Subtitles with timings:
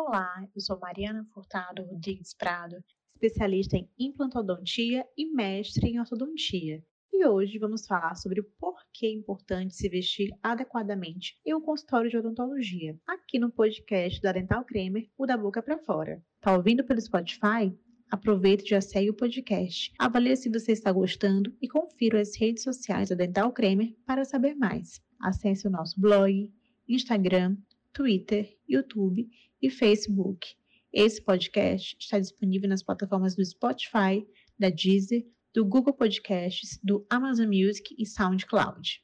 [0.00, 2.76] Olá, eu sou Mariana Furtado Rodrigues Prado,
[3.14, 6.80] especialista em implantodontia e mestre em ortodontia.
[7.12, 12.08] E hoje vamos falar sobre o porquê é importante se vestir adequadamente em um consultório
[12.08, 16.22] de odontologia, aqui no podcast da Dental Cremer, o da boca para fora.
[16.40, 17.76] Tá ouvindo pelo Spotify?
[18.08, 19.92] Aproveite e já segue o podcast.
[19.98, 24.54] Avalie se você está gostando e confira as redes sociais da Dental Cremer para saber
[24.54, 25.02] mais.
[25.20, 26.52] Acesse o nosso blog,
[26.88, 27.56] Instagram,
[27.98, 29.28] Twitter, YouTube
[29.60, 30.54] e Facebook.
[30.92, 34.24] Esse podcast está disponível nas plataformas do Spotify,
[34.56, 39.02] da Deezer, do Google Podcasts, do Amazon Music e SoundCloud.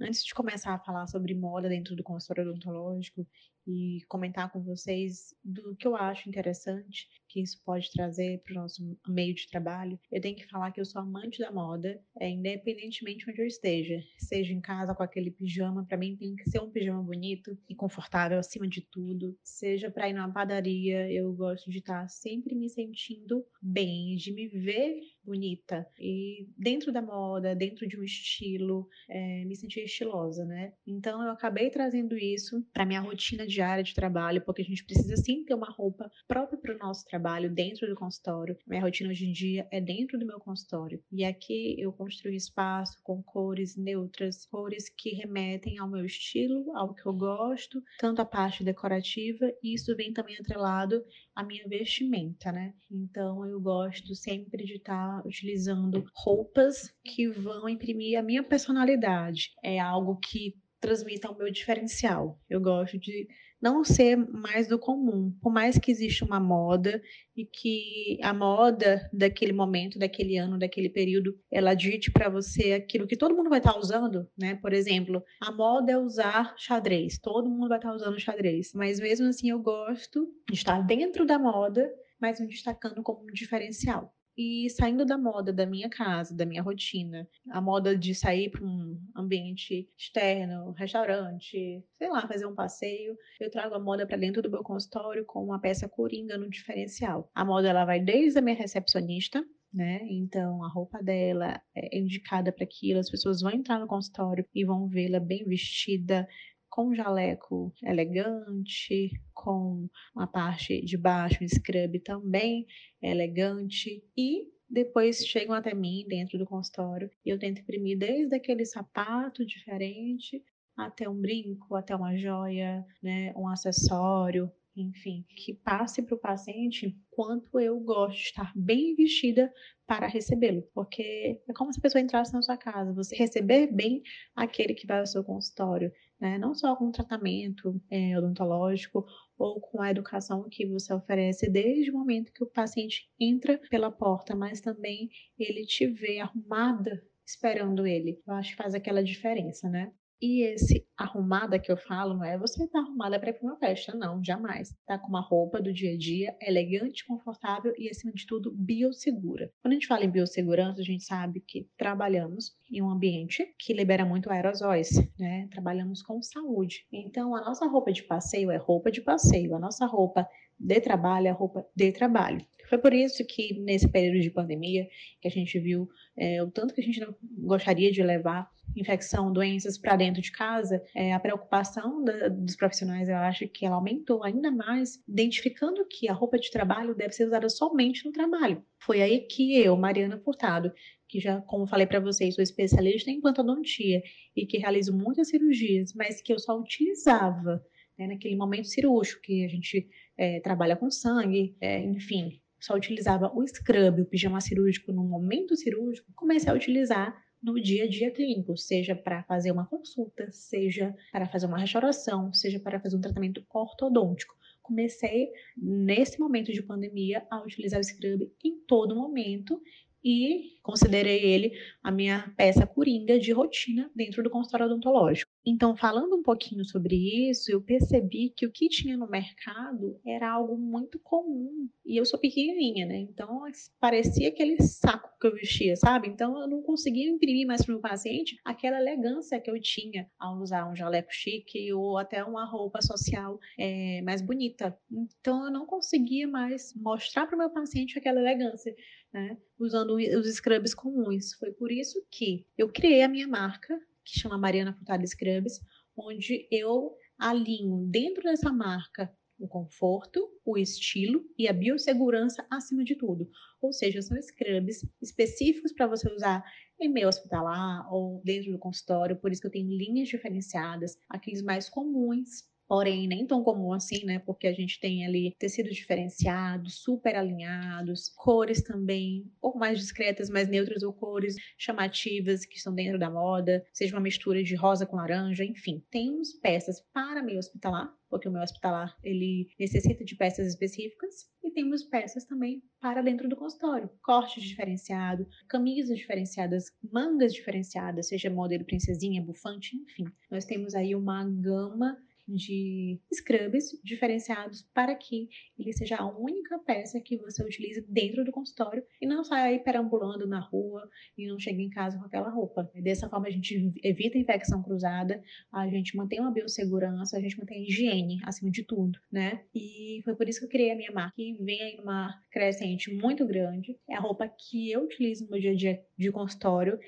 [0.00, 3.26] Antes de começar a falar sobre moda dentro do consultório odontológico
[3.66, 8.62] e comentar com vocês do que eu acho interessante que isso pode trazer para o
[8.62, 12.28] nosso meio de trabalho, eu tenho que falar que eu sou amante da moda, é,
[12.28, 14.02] independentemente onde eu esteja.
[14.18, 17.74] Seja em casa com aquele pijama, para mim tem que ser um pijama bonito e
[17.74, 19.38] confortável acima de tudo.
[19.42, 24.48] Seja para ir numa padaria, eu gosto de estar sempre me sentindo bem, de me
[24.48, 25.86] ver bonita.
[25.98, 30.72] E dentro da moda, dentro de um estilo, é, me sentir estilosa, né?
[30.84, 35.16] Então eu acabei trazendo isso para minha rotina diária de trabalho, porque a gente precisa
[35.16, 37.19] sim ter uma roupa própria para o nosso trabalho
[37.50, 38.56] dentro do consultório.
[38.66, 41.02] Minha rotina hoje em dia é dentro do meu consultório.
[41.12, 46.94] E aqui eu construí espaço com cores neutras, cores que remetem ao meu estilo, ao
[46.94, 51.04] que eu gosto, tanto a parte decorativa, e isso vem também atrelado
[51.34, 52.74] à minha vestimenta, né?
[52.90, 59.50] Então eu gosto sempre de estar tá utilizando roupas que vão imprimir a minha personalidade.
[59.62, 62.40] É algo que transmita o meu diferencial.
[62.48, 63.28] Eu gosto de
[63.60, 67.00] não ser mais do comum, por mais que exista uma moda
[67.36, 73.06] e que a moda daquele momento, daquele ano, daquele período, ela dite para você aquilo
[73.06, 74.54] que todo mundo vai estar tá usando, né?
[74.56, 78.98] Por exemplo, a moda é usar xadrez, todo mundo vai estar tá usando xadrez, mas
[78.98, 81.90] mesmo assim eu gosto de estar dentro da moda,
[82.20, 86.62] mas me destacando como um diferencial e saindo da moda da minha casa, da minha
[86.62, 93.16] rotina, a moda de sair para um ambiente externo, restaurante, sei lá, fazer um passeio,
[93.40, 97.30] eu trago a moda para dentro do meu consultório com uma peça coringa no diferencial.
[97.34, 100.00] A moda ela vai desde a minha recepcionista, né?
[100.08, 104.64] Então a roupa dela é indicada para aquilo, as pessoas vão entrar no consultório e
[104.64, 106.26] vão vê-la bem vestida,
[106.70, 112.66] com um jaleco elegante, com uma parte de baixo, um scrub também
[113.02, 118.64] elegante e depois chegam até mim dentro do consultório e eu tento imprimir desde aquele
[118.64, 120.42] sapato diferente
[120.76, 126.96] até um brinco, até uma joia, né, um acessório, enfim, que passe para o paciente
[127.10, 129.52] quanto eu gosto de estar bem vestida
[129.86, 134.02] para recebê-lo, porque é como se a pessoa entrasse na sua casa, você receber bem
[134.34, 136.38] aquele que vai ao seu consultório, né?
[136.38, 139.04] não só com tratamento é, odontológico
[139.38, 143.90] ou com a educação que você oferece desde o momento que o paciente entra pela
[143.90, 145.08] porta, mas também
[145.38, 148.20] ele te vê arrumada esperando ele.
[148.26, 149.92] Eu acho que faz aquela diferença, né?
[150.20, 153.56] E esse arrumada que eu falo não é você tá arrumada para ir para uma
[153.56, 154.76] festa, não, jamais.
[154.86, 159.50] Tá com uma roupa do dia a dia, elegante, confortável e, acima de tudo, biosegura.
[159.62, 163.72] Quando a gente fala em biossegurança, a gente sabe que trabalhamos em um ambiente que
[163.72, 165.48] libera muito aerosóis, né?
[165.50, 166.86] Trabalhamos com saúde.
[166.92, 170.28] Então, a nossa roupa de passeio é roupa de passeio, a nossa roupa
[170.60, 172.44] de trabalho é roupa de trabalho.
[172.68, 174.86] Foi por isso que, nesse período de pandemia,
[175.20, 179.32] que a gente viu é, o tanto que a gente não gostaria de levar infecção,
[179.32, 183.74] doenças para dentro de casa, é, a preocupação da, dos profissionais, eu acho que ela
[183.74, 188.62] aumentou ainda mais, identificando que a roupa de trabalho deve ser usada somente no trabalho.
[188.78, 190.72] Foi aí que eu, Mariana Furtado,
[191.08, 194.00] que já, como falei para vocês, sou especialista em implantodontia
[194.36, 197.60] e que realizo muitas cirurgias, mas que eu só utilizava
[197.98, 199.88] né, naquele momento cirúrgico, que a gente
[200.20, 205.56] é, trabalha com sangue, é, enfim, só utilizava o scrub, o pijama cirúrgico no momento
[205.56, 210.94] cirúrgico, comecei a utilizar no dia a dia clínico, seja para fazer uma consulta, seja
[211.10, 214.34] para fazer uma restauração, seja para fazer um tratamento ortodôntico.
[214.60, 219.58] Comecei, nesse momento de pandemia, a utilizar o scrub em todo momento
[220.04, 221.52] e considerei ele
[221.82, 225.29] a minha peça coringa de rotina dentro do consultório odontológico.
[225.44, 230.30] Então, falando um pouquinho sobre isso, eu percebi que o que tinha no mercado era
[230.30, 231.68] algo muito comum.
[231.84, 232.98] E eu sou pequenininha, né?
[232.98, 233.42] Então,
[233.80, 236.08] parecia aquele saco que eu vestia, sabe?
[236.08, 240.10] Então, eu não conseguia imprimir mais para o meu paciente aquela elegância que eu tinha
[240.18, 244.78] ao usar um jaleco chique ou até uma roupa social é, mais bonita.
[245.20, 248.74] Então, eu não conseguia mais mostrar para o meu paciente aquela elegância.
[249.12, 251.34] Né, usando os scrubs comuns.
[251.34, 255.60] Foi por isso que eu criei a minha marca que chama Mariana Furtado Scrubs,
[255.96, 262.94] onde eu alinho dentro dessa marca o conforto, o estilo e a biossegurança acima de
[262.94, 263.28] tudo.
[263.60, 266.44] Ou seja, são scrubs específicos para você usar
[266.78, 271.42] em meio hospitalar ou dentro do consultório, por isso que eu tenho linhas diferenciadas, aqueles
[271.42, 274.20] mais comuns porém nem tão comum assim, né?
[274.20, 280.30] Porque a gente tem ali tecidos diferenciados, super alinhados, cores também, um pouco mais discretas,
[280.30, 284.86] mais neutras ou cores chamativas que estão dentro da moda, seja uma mistura de rosa
[284.86, 285.82] com laranja, enfim.
[285.90, 291.50] Temos peças para meio hospitalar, porque o meu hospitalar ele necessita de peças específicas e
[291.50, 298.64] temos peças também para dentro do consultório, corte diferenciado, camisas diferenciadas, mangas diferenciadas, seja modelo
[298.64, 300.04] princesinha, bufante, enfim.
[300.30, 301.98] Nós temos aí uma gama
[302.34, 305.28] de scrubs diferenciados para que
[305.58, 309.58] ele seja a única peça que você utilize dentro do consultório e não saia aí
[309.58, 312.70] perambulando na rua e não chegue em casa com aquela roupa.
[312.74, 315.22] Dessa forma a gente evita infecção cruzada,
[315.52, 319.44] a gente mantém uma biossegurança, a gente mantém a higiene acima de tudo, né?
[319.54, 322.92] E foi por isso que eu criei a minha marca, que vem aí numa crescente
[322.92, 323.78] muito grande.
[323.88, 326.78] É a roupa que eu utilizo no meu dia a dia de consultório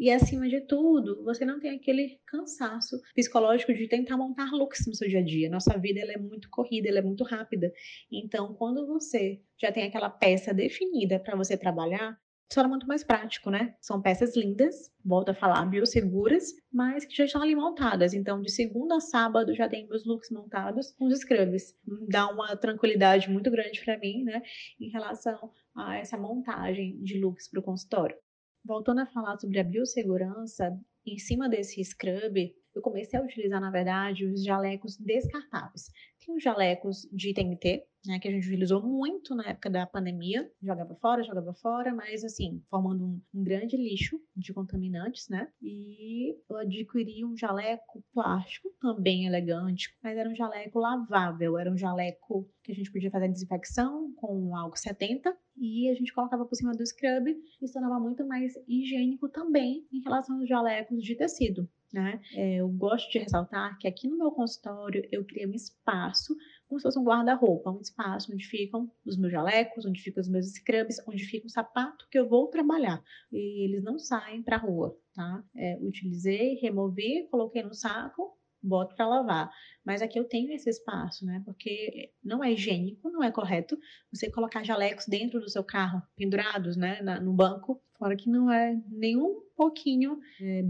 [0.00, 4.94] e acima de tudo, você não tem aquele cansaço psicológico de tentar montar looks no
[4.94, 5.50] seu dia a dia.
[5.50, 7.70] Nossa vida ela é muito corrida, ela é muito rápida.
[8.10, 12.18] Então, quando você já tem aquela peça definida para você trabalhar,
[12.48, 13.74] torna muito mais prático, né?
[13.78, 18.14] São peças lindas, volto a falar, biosseguras, mas que já estão ali montadas.
[18.14, 21.74] Então, de segunda a sábado já tem meus looks montados com os scrubs.
[22.08, 24.40] Dá uma tranquilidade muito grande para mim, né?
[24.80, 28.16] Em relação a essa montagem de looks para o consultório.
[28.64, 33.70] Voltando a falar sobre a biossegurança, em cima desse scrub, eu comecei a utilizar, na
[33.70, 35.90] verdade, os jalecos descartáveis.
[36.24, 40.50] Tem os jalecos de TNT, né, que a gente utilizou muito na época da pandemia,
[40.62, 45.48] jogava fora, jogava fora, mas assim, formando um, um grande lixo de contaminantes, né?
[45.60, 51.76] E eu adquiri um jaleco plástico, também elegante, mas era um jaleco lavável, era um
[51.76, 56.44] jaleco que a gente podia fazer a desinfecção com álcool 70 e a gente colocava
[56.46, 61.14] por cima do scrub e tornava muito mais higiênico também em relação aos jalecos de
[61.14, 61.68] tecido.
[61.92, 62.20] Né?
[62.34, 66.36] É, eu gosto de ressaltar que aqui no meu consultório eu criei um espaço
[66.68, 70.28] como se fosse um guarda-roupa, um espaço onde ficam os meus jalecos, onde ficam os
[70.28, 73.02] meus scrubs, onde fica o sapato que eu vou trabalhar.
[73.32, 75.42] E eles não saem para a rua, tá?
[75.56, 79.50] É, utilizei, removi, coloquei no saco, boto para lavar.
[79.84, 81.42] Mas aqui eu tenho esse espaço, né?
[81.44, 83.78] Porque não é higiênico, não é correto
[84.12, 88.50] você colocar jalecos dentro do seu carro, pendurados, né, na, no banco, fora que não
[88.50, 90.62] é nenhum pouquinho é.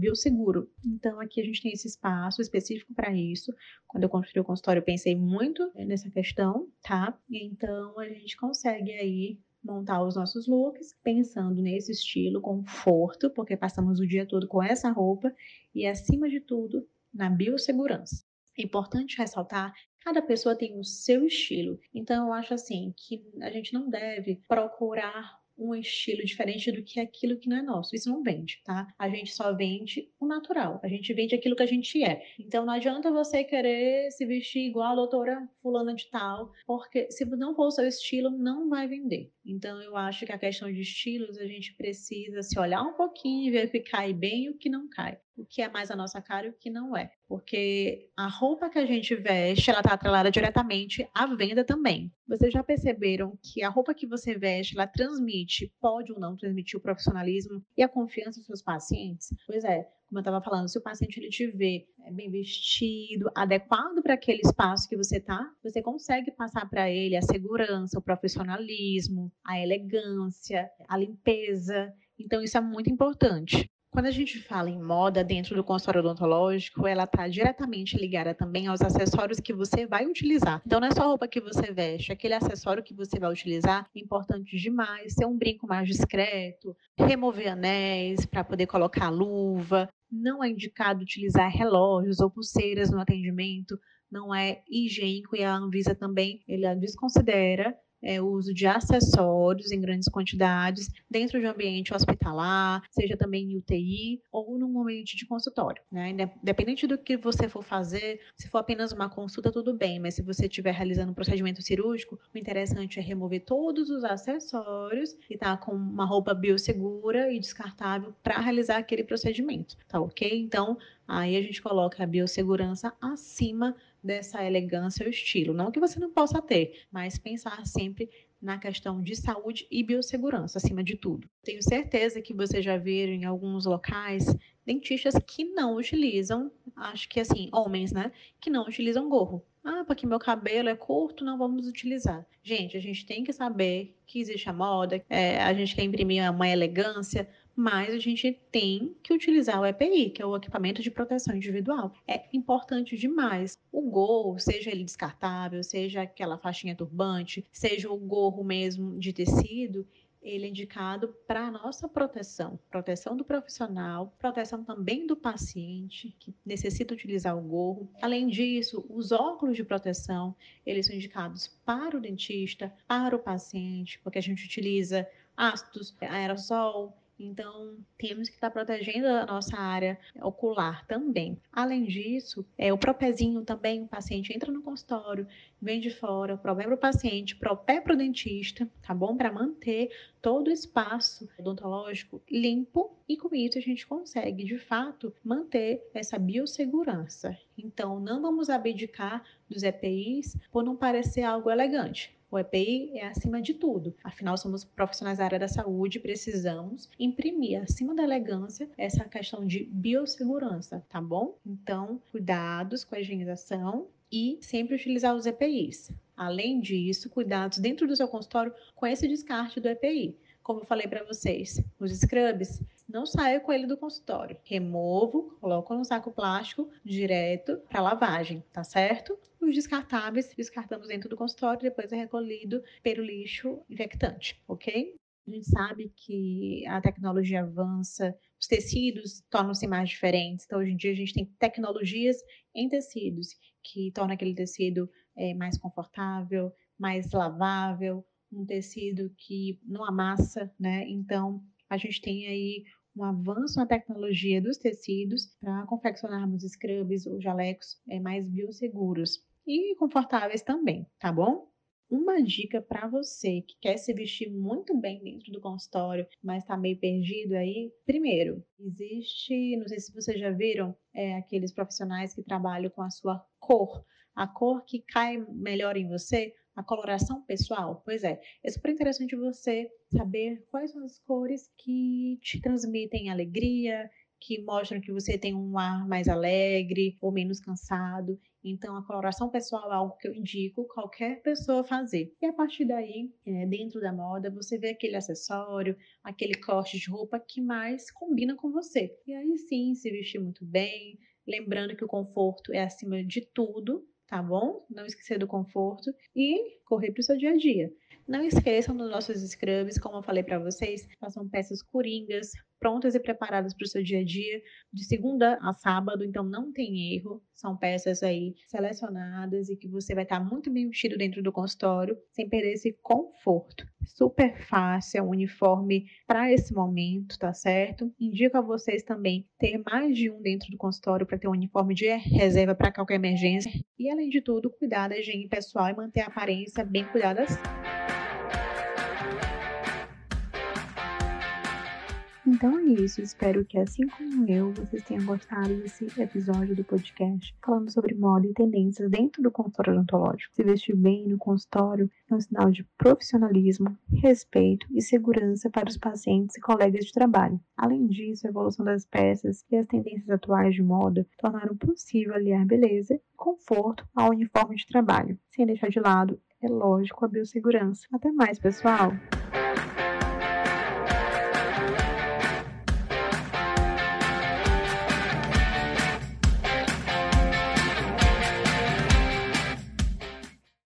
[0.85, 3.53] Então aqui a gente tem esse espaço específico para isso.
[3.87, 7.17] Quando eu construí o consultório, eu pensei muito nessa questão, tá?
[7.29, 13.99] Então a gente consegue aí montar os nossos looks pensando nesse estilo, conforto, porque passamos
[13.99, 15.33] o dia todo com essa roupa
[15.73, 18.23] e acima de tudo na biossegurança.
[18.57, 21.79] É importante ressaltar cada pessoa tem o seu estilo.
[21.93, 26.99] Então eu acho assim que a gente não deve procurar um estilo diferente do que
[26.99, 27.95] aquilo que não é nosso.
[27.95, 28.87] Isso não vende, tá?
[28.97, 30.79] A gente só vende o natural.
[30.83, 32.23] A gente vende aquilo que a gente é.
[32.39, 37.25] Então não adianta você querer se vestir igual a doutora fulana de tal, porque se
[37.25, 39.31] não for o seu estilo, não vai vender.
[39.45, 43.47] Então eu acho que a questão de estilos a gente precisa se olhar um pouquinho
[43.47, 45.89] e ver o que cai bem e o que não cai o que é mais
[45.89, 47.11] a nossa cara e o que não é.
[47.27, 52.11] Porque a roupa que a gente veste, ela está atrelada diretamente à venda também.
[52.27, 56.77] Vocês já perceberam que a roupa que você veste, ela transmite, pode ou não transmitir
[56.77, 59.33] o profissionalismo e a confiança dos seus pacientes?
[59.45, 63.31] Pois é, como eu estava falando, se o paciente ele te vê é, bem vestido,
[63.33, 68.01] adequado para aquele espaço que você está, você consegue passar para ele a segurança, o
[68.01, 71.93] profissionalismo, a elegância, a limpeza.
[72.19, 73.71] Então, isso é muito importante.
[73.91, 78.67] Quando a gente fala em moda dentro do consultório odontológico, ela está diretamente ligada também
[78.67, 80.61] aos acessórios que você vai utilizar.
[80.65, 83.85] Então, não é só a roupa que você veste, aquele acessório que você vai utilizar
[83.93, 85.13] é importante demais.
[85.13, 89.89] Ser um brinco mais discreto, remover anéis para poder colocar luva.
[90.09, 93.77] Não é indicado utilizar relógios ou pulseiras no atendimento.
[94.09, 99.79] Não é higiênico e a Anvisa também ele desconsidera é, o uso de acessórios em
[99.79, 105.25] grandes quantidades dentro de um ambiente hospitalar, seja também em UTI ou num ambiente de
[105.25, 105.81] consultório.
[105.91, 106.09] Né?
[106.41, 110.21] Independente do que você for fazer, se for apenas uma consulta, tudo bem, mas se
[110.21, 115.57] você estiver realizando um procedimento cirúrgico, o interessante é remover todos os acessórios e estar
[115.57, 120.39] tá com uma roupa biosegura e descartável para realizar aquele procedimento, tá ok?
[120.39, 120.77] Então,
[121.07, 125.53] aí a gente coloca a biossegurança acima dessa elegância ou estilo.
[125.53, 128.09] Não que você não possa ter, mas pensar sempre
[128.41, 131.29] na questão de saúde e biossegurança, acima de tudo.
[131.43, 134.25] Tenho certeza que vocês já viram em alguns locais
[134.65, 139.45] dentistas que não utilizam, acho que assim, homens, né, que não utilizam gorro.
[139.63, 142.25] Ah, porque meu cabelo é curto, não vamos utilizar.
[142.41, 146.29] Gente, a gente tem que saber que existe a moda, é, a gente quer imprimir
[146.31, 150.91] uma elegância, mas a gente tem que utilizar o EPI, que é o equipamento de
[150.91, 151.93] proteção individual.
[152.07, 153.57] É importante demais.
[153.71, 159.87] O gorro, seja ele descartável, seja aquela faixinha turbante, seja o gorro mesmo de tecido,
[160.21, 166.33] ele é indicado para a nossa proteção, proteção do profissional, proteção também do paciente que
[166.45, 167.91] necessita utilizar o gorro.
[168.01, 173.99] Além disso, os óculos de proteção, eles são indicados para o dentista, para o paciente,
[174.03, 180.85] porque a gente utiliza ácidos, aerossol, então, temos que estar protegendo a nossa área ocular
[180.87, 181.37] também.
[181.51, 185.27] Além disso, é, o propezinho também, o paciente entra no consultório,
[185.61, 189.15] vem de fora, propé para o paciente, propé para o dentista, tá bom?
[189.15, 195.13] Para manter todo o espaço odontológico limpo e com isso a gente consegue, de fato,
[195.23, 197.37] manter essa biossegurança.
[197.57, 202.15] Então, não vamos abdicar dos EPIs por não parecer algo elegante.
[202.31, 203.93] O EPI é acima de tudo.
[204.01, 209.65] Afinal, somos profissionais da área da saúde precisamos imprimir acima da elegância essa questão de
[209.65, 211.37] biossegurança, tá bom?
[211.45, 215.91] Então, cuidados com a higienização e sempre utilizar os EPIs.
[216.15, 220.15] Além disso, cuidados dentro do seu consultório com esse descarte do EPI.
[220.43, 224.37] Como eu falei para vocês, os scrubs, não saio com ele do consultório.
[224.43, 229.17] Removo, coloco no saco plástico direto para lavagem, tá certo?
[229.39, 234.95] Os descartáveis, descartamos dentro do consultório, depois é recolhido pelo lixo infectante, ok?
[235.27, 240.45] A gente sabe que a tecnologia avança, os tecidos tornam-se mais diferentes.
[240.45, 242.17] Então, hoje em dia, a gente tem tecnologias
[242.55, 249.83] em tecidos que tornam aquele tecido é, mais confortável, mais lavável, um tecido que não
[249.83, 250.85] amassa, né?
[250.87, 252.63] Então, a gente tem aí
[252.95, 259.75] um avanço na tecnologia dos tecidos para confeccionarmos scrubs ou jalecos é, mais biosseguros e
[259.75, 261.49] confortáveis também, tá bom?
[261.89, 266.55] Uma dica para você que quer se vestir muito bem dentro do consultório, mas está
[266.55, 267.69] meio perdido aí.
[267.85, 272.89] Primeiro, existe, não sei se vocês já viram, é, aqueles profissionais que trabalham com a
[272.89, 273.83] sua cor,
[274.15, 277.81] a cor que cai melhor em você, a coloração pessoal.
[277.85, 283.89] Pois é, é super interessante você saber quais são as cores que te transmitem alegria,
[284.21, 288.19] que mostram que você tem um ar mais alegre ou menos cansado.
[288.43, 292.15] Então, a coloração pessoal é algo que eu indico qualquer pessoa fazer.
[292.21, 296.89] E a partir daí, é, dentro da moda, você vê aquele acessório, aquele corte de
[296.89, 298.95] roupa que mais combina com você.
[299.05, 303.87] E aí sim, se vestir muito bem, lembrando que o conforto é acima de tudo,
[304.11, 304.65] tá bom?
[304.69, 307.71] Não esquecer do conforto e correr para o seu dia a dia.
[308.05, 312.99] Não esqueçam dos nossos scrubs, como eu falei para vocês, são peças coringas, prontas e
[312.99, 314.39] preparadas para o seu dia a dia,
[314.71, 317.21] de segunda a sábado, então não tem erro.
[317.33, 321.97] São peças aí selecionadas e que você vai estar muito bem vestido dentro do consultório,
[322.11, 323.65] sem perder esse conforto.
[323.83, 327.91] Super fácil, é uniforme para esse momento, tá certo?
[327.99, 331.73] Indico a vocês também ter mais de um dentro do consultório para ter um uniforme
[331.73, 333.51] de reserva para qualquer emergência.
[333.79, 337.25] E além de tudo, cuidar da higiene pessoal e manter a aparência bem cuidada.
[342.31, 347.35] Então é isso, espero que assim como eu, vocês tenham gostado desse episódio do podcast
[347.45, 350.33] falando sobre moda e tendências dentro do consultório odontológico.
[350.33, 355.75] Se vestir bem no consultório é um sinal de profissionalismo, respeito e segurança para os
[355.77, 357.37] pacientes e colegas de trabalho.
[357.57, 362.45] Além disso, a evolução das peças e as tendências atuais de moda tornaram possível aliar
[362.45, 367.85] beleza e conforto ao uniforme de trabalho, sem deixar de lado, é lógico, a biossegurança.
[367.91, 368.93] Até mais, pessoal!